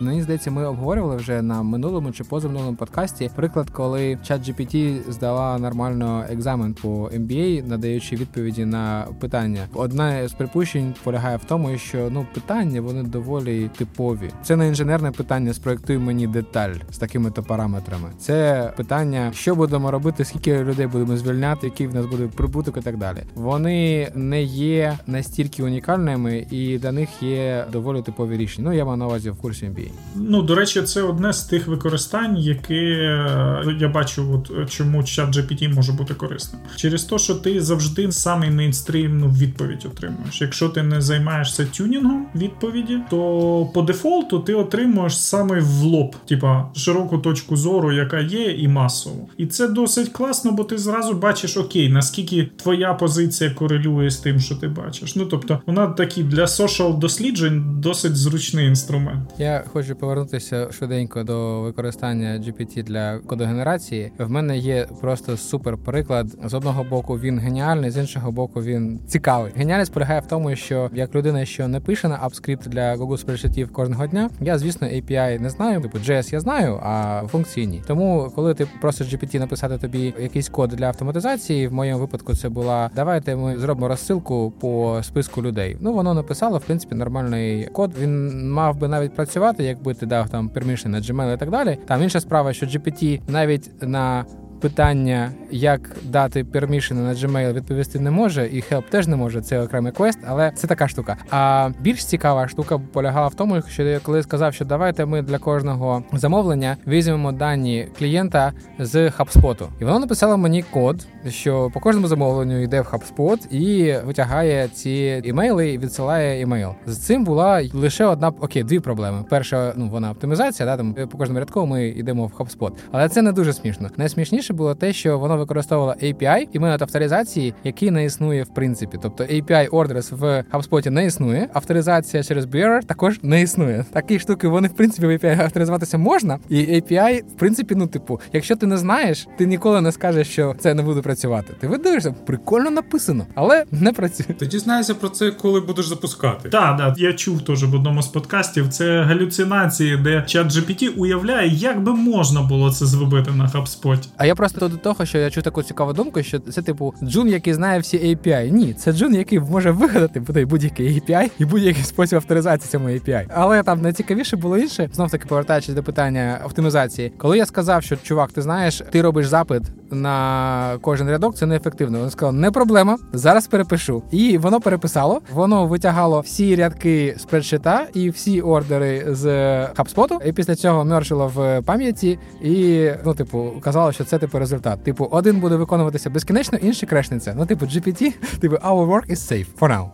[0.00, 3.30] е, мені здається, ми обговорювали вже на минулому чи позаминулому подкасті.
[3.36, 9.66] Приклад, коли чат GPT здала нормально екзамен по MBA, надаючи відповіді на питання.
[9.74, 14.30] Одне з припущень полягає в тому, що ну питання вони доволі типові.
[14.42, 15.54] Це не інженерне питання.
[15.54, 18.08] Спроектуй мені деталь з такими то параметрами.
[18.18, 22.80] Це питання, що будемо робити, скільки людей будемо звільняти, який в нас буде прибуток і
[22.80, 23.18] так далі.
[23.34, 28.68] Вони не є настільки унікальними, і для них є доволі типові рішення.
[28.68, 29.88] Ну я маю на увазі в курсі MBA.
[30.16, 35.36] Ну до речі, це одне з тих використань, яке е, я бачу, от чому чат
[35.36, 36.62] GPT може бути корисним.
[36.76, 40.40] Через те, що ти завжди самий мейнстрімну відповідь отримуєш.
[40.40, 46.68] Якщо ти не займаєшся тюнінгом відповіді, то по дефолту ти отримуєш саме в лоб, типа
[46.76, 49.28] широку точку зору, яка є, і масову.
[49.36, 54.40] І це досить класно, бо ти зразу бачиш, окей, наскільки твоя позиція корелює з тим,
[54.40, 55.16] що ти бачиш.
[55.16, 59.30] Ну тобто, вона такі для social досліджень досить зручний інструмент.
[59.38, 64.12] Я хочу повернутися швиденько до використання GPT для кодогенерації.
[64.18, 66.26] В мене є просто супер приклад.
[66.44, 69.52] З одного боку він геніальний, з іншого боку, він цікавий.
[69.56, 73.72] Геніальність полягає в тому, що як людина, що не пише на апскрипт для Google спрешитів
[73.72, 75.80] кожного дня, я звісно API не знаю.
[75.80, 77.82] Типу JS я знаю, а функції ні.
[77.86, 82.48] Тому, коли ти просиш GPT написати тобі якийсь код для автоматизації, в моєму випадку це
[82.48, 85.76] була давайте ми зробимо розсилку по списку людей.
[85.80, 87.92] Ну воно написало в принципі нормальний код.
[88.00, 91.78] Він мав би навіть працювати, якби ти дав там пермішн на Gmail і так далі.
[91.86, 94.24] Там інша справа, що GPT навіть на
[94.60, 99.40] питання, як дати пермішени на Gmail, відповісти не може, і Help теж не може.
[99.40, 101.16] Це окремий квест, але це така штука.
[101.30, 105.38] А більш цікава штука полягала в тому, що я коли сказав, що давайте ми для
[105.38, 109.66] кожного замовлення візьмемо дані клієнта з HubSpot.
[109.80, 115.22] і воно написало мені код, що по кожному замовленню йде в HubSpot і витягає ці
[115.24, 116.70] імейли і відсилає імейл.
[116.86, 119.24] З цим була лише одна окей, дві проблеми.
[119.30, 122.72] Перша, ну вона оптимізація, да там по кожному рядку ми йдемо в HubSpot.
[122.92, 123.90] але це не дуже смішно.
[123.96, 128.98] Найсмішніше було те, що воно використовувало API і метод авторизації, який не існує в принципі.
[129.02, 131.48] Тобто API Orders в HubSpot не існує.
[131.52, 133.84] Авторизація через Bearer також не існує.
[133.92, 138.20] Такі штуки вони в принципі в API авторизуватися можна, і API, в принципі, ну типу,
[138.32, 141.17] якщо ти не знаєш, ти ніколи не скажеш, що це не буде працювати.
[141.60, 144.34] Ти видивишся, прикольно написано, але не працює.
[144.38, 146.48] Ти дізнаєшся про це, коли будеш запускати.
[146.48, 148.68] Так, да, я чув теж в одному з подкастів.
[148.68, 154.08] Це галюцинації, де чат GPT уявляє, як би можна було це зробити на HubSpot.
[154.16, 157.28] А я просто до того, що я чув таку цікаву думку, що це типу джун,
[157.28, 158.50] який знає всі API.
[158.50, 163.26] Ні, це джун, який може вигадати будь-який API і будь-який спосіб авторизації цьому API.
[163.34, 167.12] Але там найцікавіше було інше, знов таки повертаючись до питання оптимізації.
[167.18, 172.02] Коли я сказав, що чувак, ти знаєш, ти робиш запит на кожен рядок, це неефективно.
[172.02, 174.02] Він сказав, не проблема, зараз перепишу.
[174.10, 179.26] І воно переписало, воно витягало всі рядки спредшита і всі ордери з
[179.64, 184.84] HubSpot, і після цього мержило в пам'яті і ну, типу, казало, що це типу результат.
[184.84, 187.34] Типу, один буде виконуватися безкінечно, інший крешнеться.
[187.38, 189.88] Ну, типу, GPT, типу, our work is safe for now.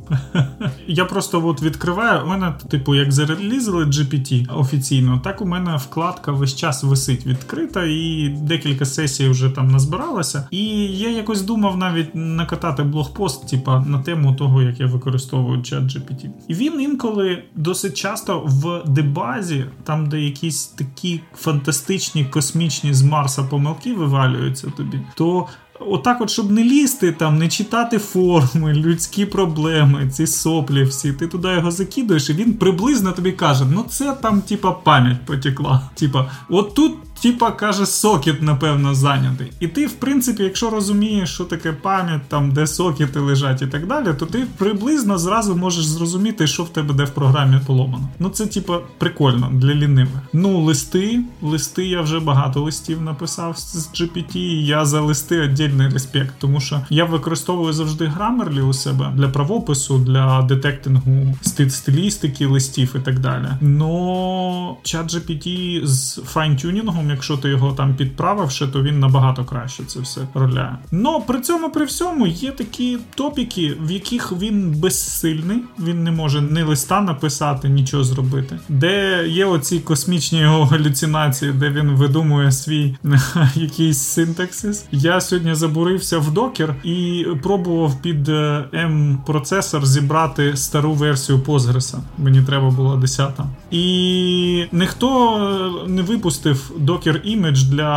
[0.87, 2.25] Я просто от відкриваю.
[2.25, 7.85] У мене, типу, як зарелізили GPT офіційно, так у мене вкладка весь час висить відкрита,
[7.85, 10.49] і декілька сесій вже там назбиралося.
[10.51, 15.83] І я якось думав навіть накатати блогпост, типа на тему того, як я використовую чат
[15.83, 16.29] GPT.
[16.49, 23.43] І він інколи досить часто в дебазі, там де якісь такі фантастичні космічні з Марса
[23.43, 25.47] помилки вивалюються тобі, то
[25.81, 31.27] Отак, от, щоб не лізти, там, не читати форми, людські проблеми, ці соплі всі, ти
[31.27, 35.91] туди його закидуєш, і він приблизно тобі каже: ну це там, типа, пам'ять потекла.
[35.95, 36.93] Типа, от тут
[37.25, 39.53] типа каже, сокет, напевно, зайнятий.
[39.61, 43.87] І ти, в принципі, якщо розумієш, що таке пам'ять, там, де сокети лежать і так
[43.87, 48.09] далі, то ти приблизно зразу можеш зрозуміти, що в тебе де в програмі поломано.
[48.19, 50.21] Ну це, типа, прикольно для лінивих.
[50.33, 55.89] Ну, листи, листи, я вже багато листів написав з GPT, і я за листи віддільний
[55.89, 61.35] респект, тому що я використовую завжди грамерлі у себе для правопису, для детектингу
[61.71, 63.49] стилістики листів і так далі.
[63.61, 70.01] Но чат GPT з файнтюнінгом якщо ти його там підправивши, то він набагато краще це
[70.01, 70.77] все роляє.
[70.91, 76.41] Но при цьому при всьому є такі топіки, в яких він безсильний, він не може
[76.41, 78.59] ні листа написати, нічого зробити.
[78.69, 82.97] Де є оці космічні його галюцинації, де він видумує свій
[83.55, 84.85] якийсь синтаксис.
[84.93, 91.95] Я сьогодні забурився в докер і пробував під m процесор зібрати стару версію Postgres.
[92.19, 93.47] Мені треба було 10-та.
[93.71, 97.93] І ніхто не випустив докер імідж для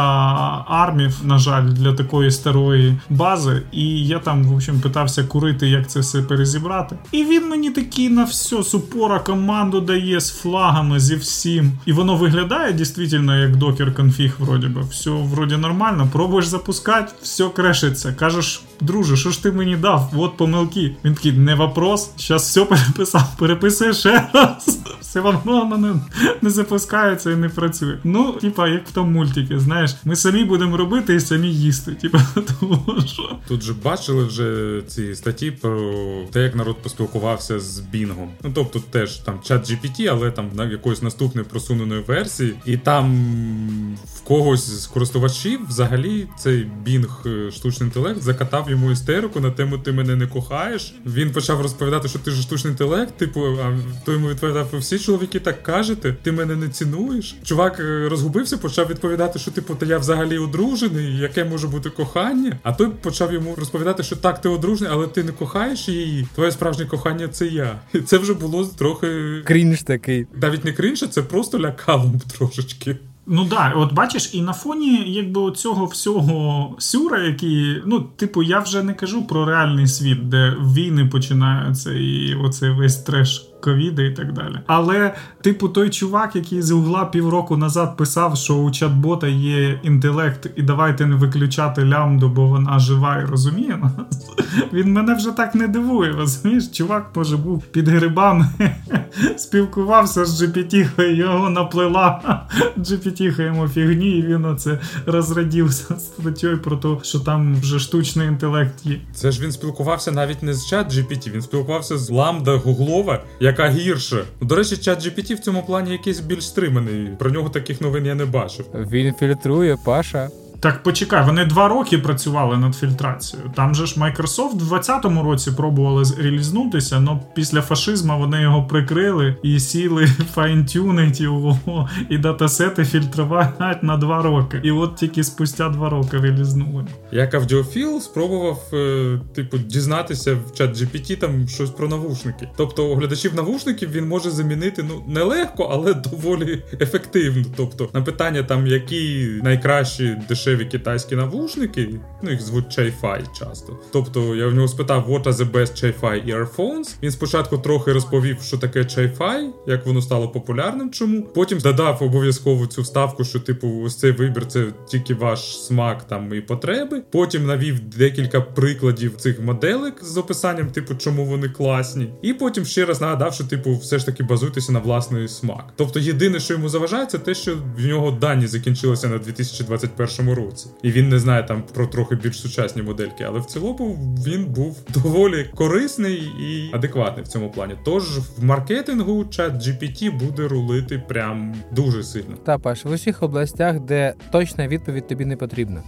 [0.67, 3.61] армів, на жаль, для такої старої бази.
[3.71, 6.97] І я там, в общем, питався курити, як це все перезібрати.
[7.11, 11.71] І він мені такий на все супора команду дає з флагами, зі всім.
[11.85, 14.81] І воно виглядає дійсно як докер конфіг, вроді би.
[14.81, 16.09] Все вроді нормально.
[16.11, 18.13] Пробуєш запускати, все крешиться.
[18.13, 20.11] Кажеш, друже, що ж ти мені дав?
[20.17, 20.95] От помилки.
[21.05, 22.11] Він такий, не вопрос.
[22.17, 24.79] Зараз все переписав, переписує ще раз.
[25.01, 25.93] Все воно не,
[26.41, 27.97] не запускається і не працює.
[28.03, 31.91] Ну, типа, як в тому мультики, знаєш, ми самі будемо робити і самі їсти.
[31.91, 32.21] Типа,
[32.59, 35.93] тому що тут же бачили вже ці статті про
[36.31, 38.29] те, як народ поспілкувався з Бінгом.
[38.43, 43.07] Ну тобто, теж там чат GPT, але там на якоїсь наступної просуненої версії, і там
[44.15, 49.77] в когось з користувачів взагалі цей Бінг е, штучний інтелект закатав йому істерику на тему
[49.77, 50.95] Ти мене не кохаєш.
[51.05, 53.17] Він почав розповідати, що ти ж штучний інтелект.
[53.17, 57.35] Типу, а то йому відповідав: всі чоловіки так кажете, ти мене не цінуєш.
[57.43, 61.89] Чувак е, розгубився, почав почав відповідати, що типу, та я взагалі одружений, яке може бути
[61.89, 62.59] кохання.
[62.63, 66.27] А той почав йому розповідати, що так, ти одружений, але ти не кохаєш її.
[66.35, 67.79] Твоє справжнє кохання це я.
[67.93, 70.27] І це вже було трохи крінж такий.
[70.41, 72.97] Навіть не крінж, це просто лякало трошечки.
[73.29, 78.59] Ну да, от бачиш, і на фоні якби цього всього сюра, який, ну, типу, я
[78.59, 84.11] вже не кажу про реальний світ, де війни починаються, і оцей весь треш ковіди і
[84.11, 84.59] так далі.
[84.67, 90.49] Але, типу, той чувак, який з угла півроку назад писав, що у чат-бота є інтелект,
[90.55, 94.31] і давайте не виключати лямду, бо вона жива і розуміє нас.
[94.73, 96.11] Він мене вже так не дивує.
[96.11, 96.67] розумієш?
[96.67, 98.47] Чувак, може, був під грибами,
[99.37, 102.41] спілкувався з GPT, його наплила
[102.77, 108.85] GPT йому фігні, і він оце розрадівся статтєю про те, що там вже штучний інтелект
[108.85, 108.99] є.
[109.13, 113.69] Це ж він спілкувався навіть не з чат GPT, він спілкувався з ламда Гуглова, яка
[113.69, 114.23] гірше.
[114.41, 117.09] До речі, чат GPT в цьому плані якийсь більш стриманий.
[117.19, 118.65] Про нього таких новин я не бачив.
[118.73, 120.29] Він фільтрує, Паша.
[120.59, 123.51] Так почекай, вони два роки працювали над фільтрацією.
[123.55, 129.35] Там же ж Microsoft в 2020 році пробували релізнутися, але після фашизму вони його прикрили
[129.43, 134.61] і сіли файнтюнить його і датасети фільтрувати на два роки.
[134.63, 136.85] І от тільки спустя два роки релізнули.
[137.11, 142.49] Як авдіофіл спробував, е, типу, дізнатися в чат GPT там щось про навушники.
[142.57, 147.45] Тобто, глядачів навушників він може замінити ну нелегко, але доволі ефективно.
[147.57, 151.89] Тобто, на питання там, які найкращі дешеві дешеві китайські навушники,
[152.21, 153.77] ну їх звуть чайфай часто.
[153.91, 156.95] Тобто я в нього спитав, what are the best Chi-Fi earphones?
[157.03, 160.91] Він спочатку трохи розповів, що таке чайфай, як воно стало популярним.
[160.91, 161.21] Чому?
[161.21, 166.33] Потім додав обов'язково цю вставку, що типу, ось цей вибір це тільки ваш смак там
[166.33, 167.01] і потреби.
[167.11, 172.13] Потім навів декілька прикладів цих моделек з описанням, типу, чому вони класні.
[172.21, 175.73] І потім ще раз нагадав, що типу, все ж таки базуйтеся на власний смак.
[175.75, 180.67] Тобто, єдине, що йому заважає, це те, що в нього дані закінчилися на 2021 році,
[180.81, 184.77] і він не знає там про трохи більш сучасні модельки, але в цілому він був
[184.93, 187.73] доволі корисний і адекватний в цьому плані.
[187.85, 192.37] Тож в маркетингу чат GPT буде рулити прям дуже сильно.
[192.43, 195.83] Та Паш, в усіх областях, де точна відповідь тобі не потрібна.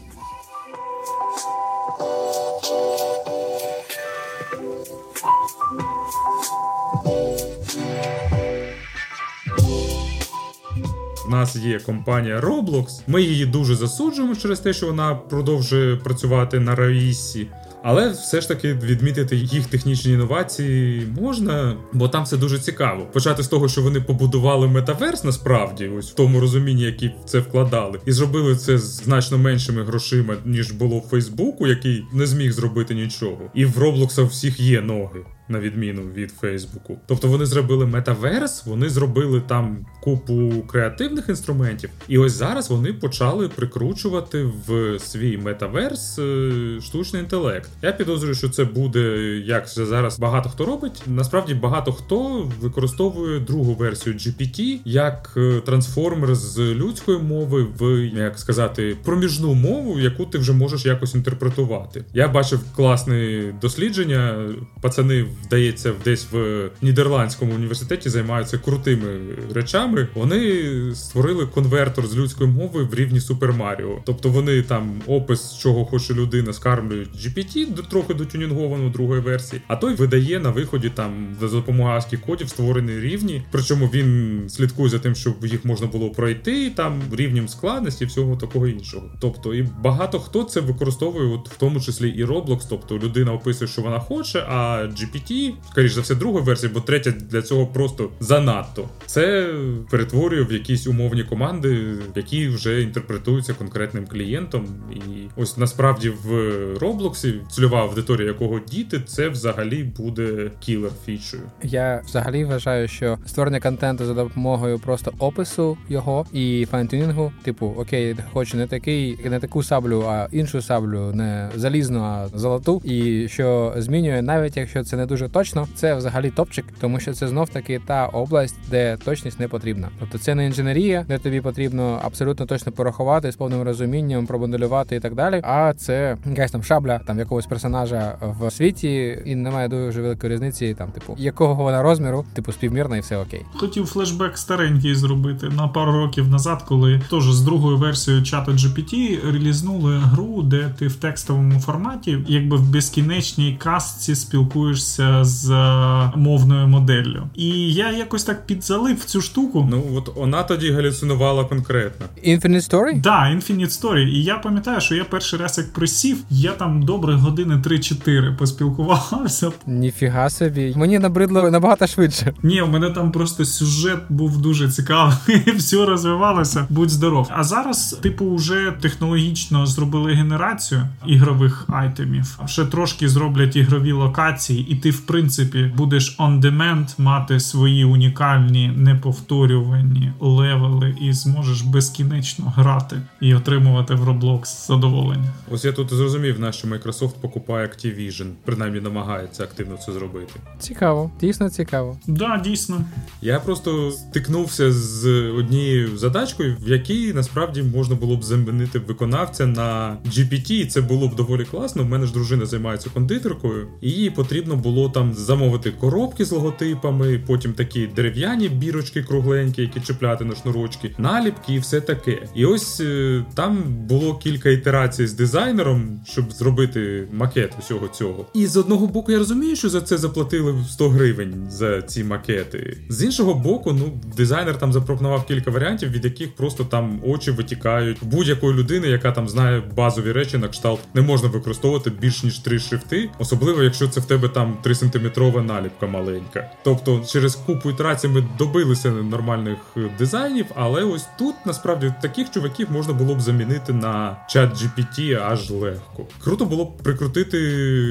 [11.30, 13.02] У нас є компанія Roblox.
[13.08, 17.48] Ми її дуже засуджуємо через те, що вона продовжує працювати на Раїсі.
[17.84, 23.08] Але все ж таки відмітити їх технічні інновації можна, бо там все дуже цікаво.
[23.14, 28.00] Почати з того, що вони побудували метаверс, насправді, ось в тому розумінні, які це вкладали,
[28.06, 32.96] і зробили це з значно меншими грошима, ніж було в Фейсбуку, який не зміг зробити
[32.96, 33.42] нічого.
[33.54, 36.98] І в Роблокса всіх є ноги на відміну від Фейсбуку.
[37.08, 43.50] Тобто вони зробили метаверс, вони зробили там купу креативних інструментів, і ось зараз вони почали
[43.50, 47.70] прикручувати в свій метаверс е, штучний інтелект.
[47.82, 49.00] Я підозрюю, що це буде
[49.46, 51.04] як вже зараз багато хто робить.
[51.08, 58.40] Насправді багато хто використовує другу версію GPT як е, трансформер з людської мови в як
[58.40, 62.06] сказати проміжну мову, яку ти вже можеш якось інтерпретувати.
[62.14, 64.50] Я бачив класне дослідження.
[64.82, 69.08] Пацани вдається, десь в Нідерландському університеті займаються крутими
[69.54, 70.08] речами.
[70.14, 74.00] Вони створили конвертор з людської мови в рівні Супер Маріо.
[74.06, 79.96] Тобто вони там опис, чого хоче людина, скармлюють GPT, трохи дотюнінговано другої версії, а той
[79.96, 83.44] видає на виході там за допомогою ASCII кодів створені рівні.
[83.52, 88.68] Причому він слідкує за тим, щоб їх можна було пройти там рівнем складності, всього такого
[88.68, 89.12] іншого.
[89.20, 93.72] Тобто, і багато хто це використовує, от в тому числі і Roblox, тобто людина описує,
[93.72, 97.68] що вона хоче, а GPT GPT, скоріш за все, друга версія, бо третя для цього
[97.68, 98.90] просто занадто.
[99.06, 99.54] Це
[99.90, 104.68] перетворює в якісь умовні команди, які вже інтерпретуються конкретним клієнтом.
[104.92, 105.00] І
[105.36, 111.44] ось насправді в Роблоксі цільова аудиторія, якого діти, це взагалі буде кілер фічою.
[111.64, 118.16] Я взагалі вважаю, що створення контенту за допомогою просто опису його і файнтюнінгу, типу, окей,
[118.34, 123.74] хочу не такий, не таку саблю, а іншу саблю, не залізну, а золоту, і що
[123.78, 127.82] змінює, навіть якщо це не дуже точно, це взагалі топчик, тому що це знов таки
[127.86, 129.90] та область, де точність не потрібна.
[130.00, 135.00] Тобто це не інженерія, де тобі потрібно абсолютно точно порахувати з повним розумінням, промоделювати і
[135.00, 135.42] так далі.
[135.44, 140.76] А це якась там шабля там якогось персонажа в світі, і немає дуже великої різниці,
[140.78, 143.46] там, типу, якого вона розміру, типу співмірна, і все окей.
[143.54, 149.26] Хотів флешбек старенький зробити на пару років назад, коли теж з другою версією чата GPT
[149.32, 156.68] релізнули гру, де ти в текстовому форматі, якби в безкінечній кастці спілкуєшся з е, мовною
[156.68, 157.24] моделлю.
[157.36, 159.68] І я якось так підзалив цю штуку.
[159.72, 162.06] Ну от вона тоді галюцинувала конкретно.
[162.28, 162.92] Infinite Story?
[162.92, 164.08] Так, да, Infinite Story.
[164.08, 169.52] І я пам'ятаю, що я перший раз як присів, я там добре години 3-4 поспілкувався.
[169.68, 170.74] Ніфіга собі.
[170.76, 172.34] Мені набридло набагато швидше.
[172.44, 177.30] Ні, у мене там просто сюжет був дуже цікавий, все розвивалося, будь здоров.
[177.36, 184.76] А зараз, типу, вже технологічно зробили генерацію ігрових айтемів, ще трошки зроблять ігрові локації, і
[184.76, 192.54] ти ти в принципі будеш on demand мати свої унікальні неповторювані левели і зможеш безкінечно
[192.56, 195.34] грати і отримувати в Roblox задоволення.
[195.52, 200.34] Ось я тут зрозумів, на що Microsoft покупає Activision, принаймні намагається активно це зробити.
[200.60, 201.98] Цікаво, дійсно цікаво.
[202.08, 202.82] Да, дійсно.
[203.22, 209.98] Я просто стикнувся з однією задачкою, в якій насправді можна було б замінити виконавця на
[210.06, 211.82] GPT, і це було б доволі класно.
[211.82, 217.20] У мене ж дружина займається кондитеркою, і їй потрібно було там замовити коробки з логотипами,
[217.28, 222.18] потім такі дерев'яні бірочки кругленькі, які чіпляти на шнурочки, наліпки і все таке.
[222.36, 228.26] І ось е, там було кілька ітерацій з дизайнером, щоб зробити макет усього цього.
[228.34, 232.78] І з одного боку, я розумію, що за це заплатили 100 гривень за ці макети.
[232.90, 237.98] З іншого боку, ну дизайнер там запропонував кілька варіантів, від яких просто там очі витікають
[238.02, 242.60] будь-якої людини, яка там знає базові речі на кшталт, не можна використовувати більш ніж три
[242.60, 246.52] шрифти, особливо якщо це в тебе там 3 сантиметрова наліпка маленька.
[246.64, 252.72] Тобто, через купу ітерацій ми добилися нормальних е, дизайнів, але ось тут насправді таких чуваків
[252.72, 256.06] можна було б замінити на чат GPT аж легко.
[256.24, 257.40] Круто було б прикрутити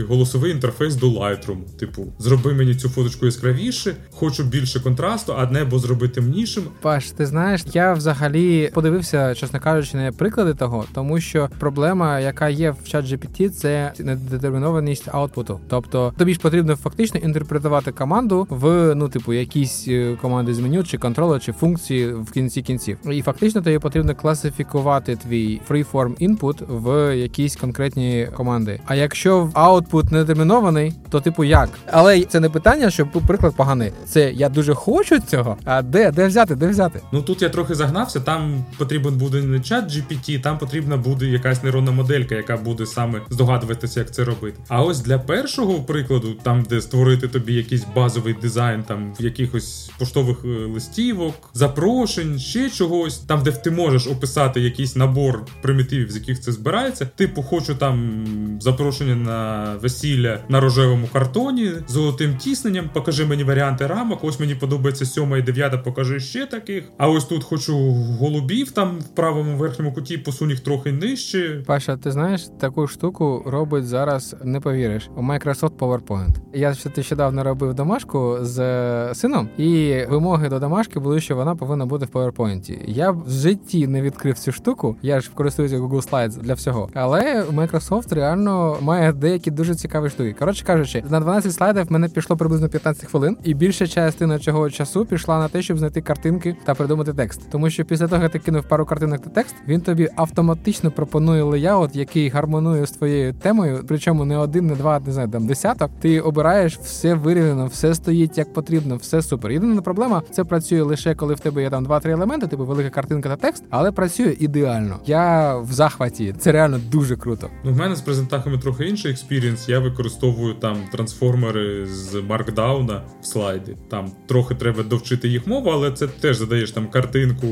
[0.09, 1.79] голосовий інтерфейс до Lightroom.
[1.79, 6.65] Типу, зроби мені цю фоточку яскравіше, хочу більше контрасту, а небо зроби темнішим.
[6.81, 12.49] Паш, ти знаєш, я взагалі подивився, чесно кажучи, на приклади того, тому що проблема, яка
[12.49, 15.61] є в чат GPT, це недетермінованість аутпуту.
[15.69, 20.85] Тобто тобі ж потрібно фактично інтерпретувати команду в ну, типу, якісь е, команди з меню,
[20.85, 22.99] чи контролер, чи функції в кінці кінців.
[23.13, 28.81] І фактично тобі потрібно класифікувати твій freeform input в якісь конкретні команди.
[28.87, 31.69] А якщо аутпут не детермінований, то типу як?
[31.87, 33.93] Але це не питання, що приклад поганий.
[34.07, 35.57] Це я дуже хочу цього.
[35.65, 36.11] А де?
[36.11, 36.55] Де взяти?
[36.55, 37.01] Де взяти?
[37.13, 38.21] Ну тут я трохи загнався.
[38.21, 43.21] Там потрібен буде не чат GPT, там потрібна буде якась нейронна моделька, яка буде саме
[43.31, 44.61] здогадуватися, як це робити.
[44.69, 49.91] А ось для першого прикладу, там де створити тобі якийсь базовий дизайн, там в якихось
[49.99, 56.17] поштових е, листівок, запрошень, ще чогось, там де ти можеш описати якийсь набор примітивів, з
[56.17, 57.07] яких це збирається.
[57.17, 58.25] Типу, хочу там
[58.61, 62.91] запрошення на весілля на рожевому картоні золотим тісненням.
[62.95, 64.25] Покажи мені варіанти рамок.
[64.25, 66.85] Ось мені подобається сьома і дев'ята, покажи ще таких.
[66.99, 67.79] А ось тут хочу
[68.21, 71.63] голубів там в правому верхньому куті, посунь їх трохи нижче.
[71.67, 76.35] Паша, ти знаєш, таку штуку робить зараз, не повіриш, у Microsoft PowerPoint.
[76.53, 81.87] Я нещодавно робив домашку з е, сином, і вимоги до домашки були, що вона повинна
[81.87, 82.85] бути в PowerPoint.
[82.87, 84.97] Я в житті не відкрив цю штуку.
[85.03, 86.89] Я ж користуюся Google Slides для всього.
[86.95, 90.37] Але Microsoft реально має деякі дуже цікаві штуки.
[90.39, 94.71] Коротше кажучи, на 12 слайдів в мене пішло приблизно 15 хвилин, і більша частина цього
[94.71, 97.51] часу пішла на те, щоб знайти картинки та придумати текст.
[97.51, 101.43] Тому що після того, як ти кинув пару картинок та текст, він тобі автоматично пропонує
[101.43, 103.85] леяут, який гармонує з твоєю темою.
[103.89, 105.91] Причому не один, не два, не знаю, там десяток.
[106.01, 109.51] Ти обираєш все вирівняно, все стоїть як потрібно, все супер.
[109.51, 113.29] Єдина проблема це працює лише коли в тебе є там два-три елементи, типу велика картинка
[113.29, 114.99] та текст, але працює ідеально.
[115.07, 116.35] Я в захваті.
[116.39, 117.51] Це реально дуже круто.
[117.65, 119.69] Ну, в мене з презентахами трохи інший експірієнс.
[119.69, 123.77] Я використовую там трансформери з маркдауна в слайді.
[123.91, 127.49] Там трохи треба довчити їх мову, але це теж задаєш там картинку,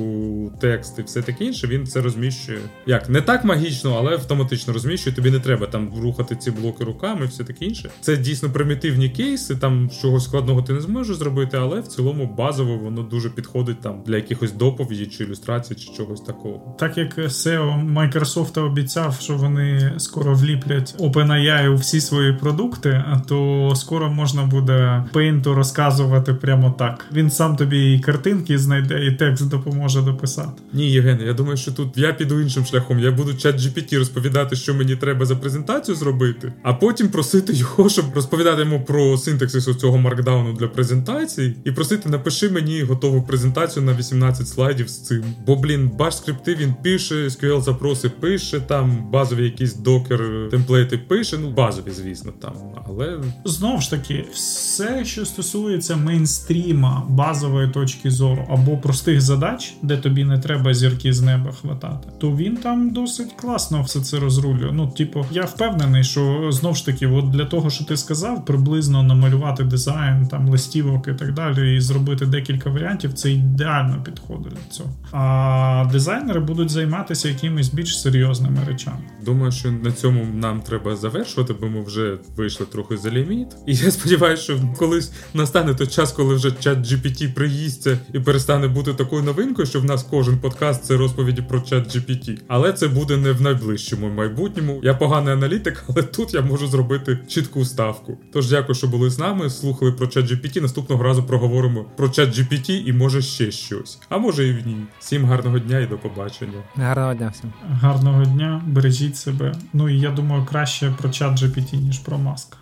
[0.60, 1.66] текст і все таке інше.
[1.66, 2.58] Він це розміщує.
[2.86, 5.16] Як не так магічно, але автоматично розміщує.
[5.16, 7.90] Тобі не треба там рухати ці блоки руками, все таке інше.
[8.00, 9.56] Це дійсно примітивні кейси.
[9.56, 14.02] Там чогось складного ти не зможеш зробити, але в цілому базово воно дуже підходить там
[14.06, 16.74] для якихось доповіді чи ілюстрацій, чи чогось такого.
[16.78, 23.72] Так як SEO Microsoft обіцяв, що вони скоро вліплять OpenAI у всі свої продукти, то
[23.76, 27.06] скоро можна буде Paint розказувати прямо так.
[27.12, 30.62] Він сам тобі і картинки знайде, і текст допоможе дописати.
[30.72, 32.98] Ні, Євген, я думаю, що тут я піду іншим шляхом.
[32.98, 37.88] Я буду чат GPT розповідати, що мені треба за презентацію зробити, а потім просити його,
[37.88, 43.82] щоб розповідати йому про синтаксис цього маркдауну для презентації, і просити, напиши мені готову презентацію
[43.82, 45.24] на 18 слайдів з цим.
[45.46, 51.38] Бо, блін, баш скрипти він пише, SQL запроси пише, там базові якісь докер темплейти пише.
[51.38, 52.52] Ну, базові, звісно, там.
[52.88, 59.96] Але Знову ж таки, все, що стосується мейнстріма, базової точки зору або простих задач, де
[59.96, 64.72] тобі не треба зірки з неба хватати, то він там досить класно все це розрулює.
[64.72, 69.02] Ну, типу, я впевнений, що знов ж таки, от для того, що ти сказав, приблизно
[69.02, 74.74] намалювати дизайн, там листівок і так далі, і зробити декілька варіантів, це ідеально підходить до
[74.74, 74.90] цього.
[75.12, 78.98] А дизайнери будуть займатися якимись більш серйозними речами.
[79.24, 83.48] думаю, що на цьому нам треба завершувати, бо ми вже вийшли трохи за ліміт.
[83.66, 88.68] І я сподіваюся, що колись настане той час, коли вже чат GPT приїсться і перестане
[88.68, 92.38] бути такою новинкою, що в нас кожен подкаст це розповіді про чат GPT.
[92.48, 94.80] Але це буде не в найближчому майбутньому.
[94.82, 98.18] Я поганий аналітик, але тут я можу зробити чітку ставку.
[98.32, 99.50] Тож Тож дякую, що були з нами.
[99.50, 100.62] Слухали про ChatGPT.
[100.62, 103.98] Наступного разу проговоримо про ChatGPT і може ще щось.
[104.08, 104.82] А може і в ній.
[104.98, 106.62] Всім гарного дня і до побачення.
[106.74, 107.52] Гарного дня всім.
[107.70, 109.54] Гарного дня, бережіть себе.
[109.72, 112.56] Ну і я думаю, краще про ChatGPT, ніж про маска.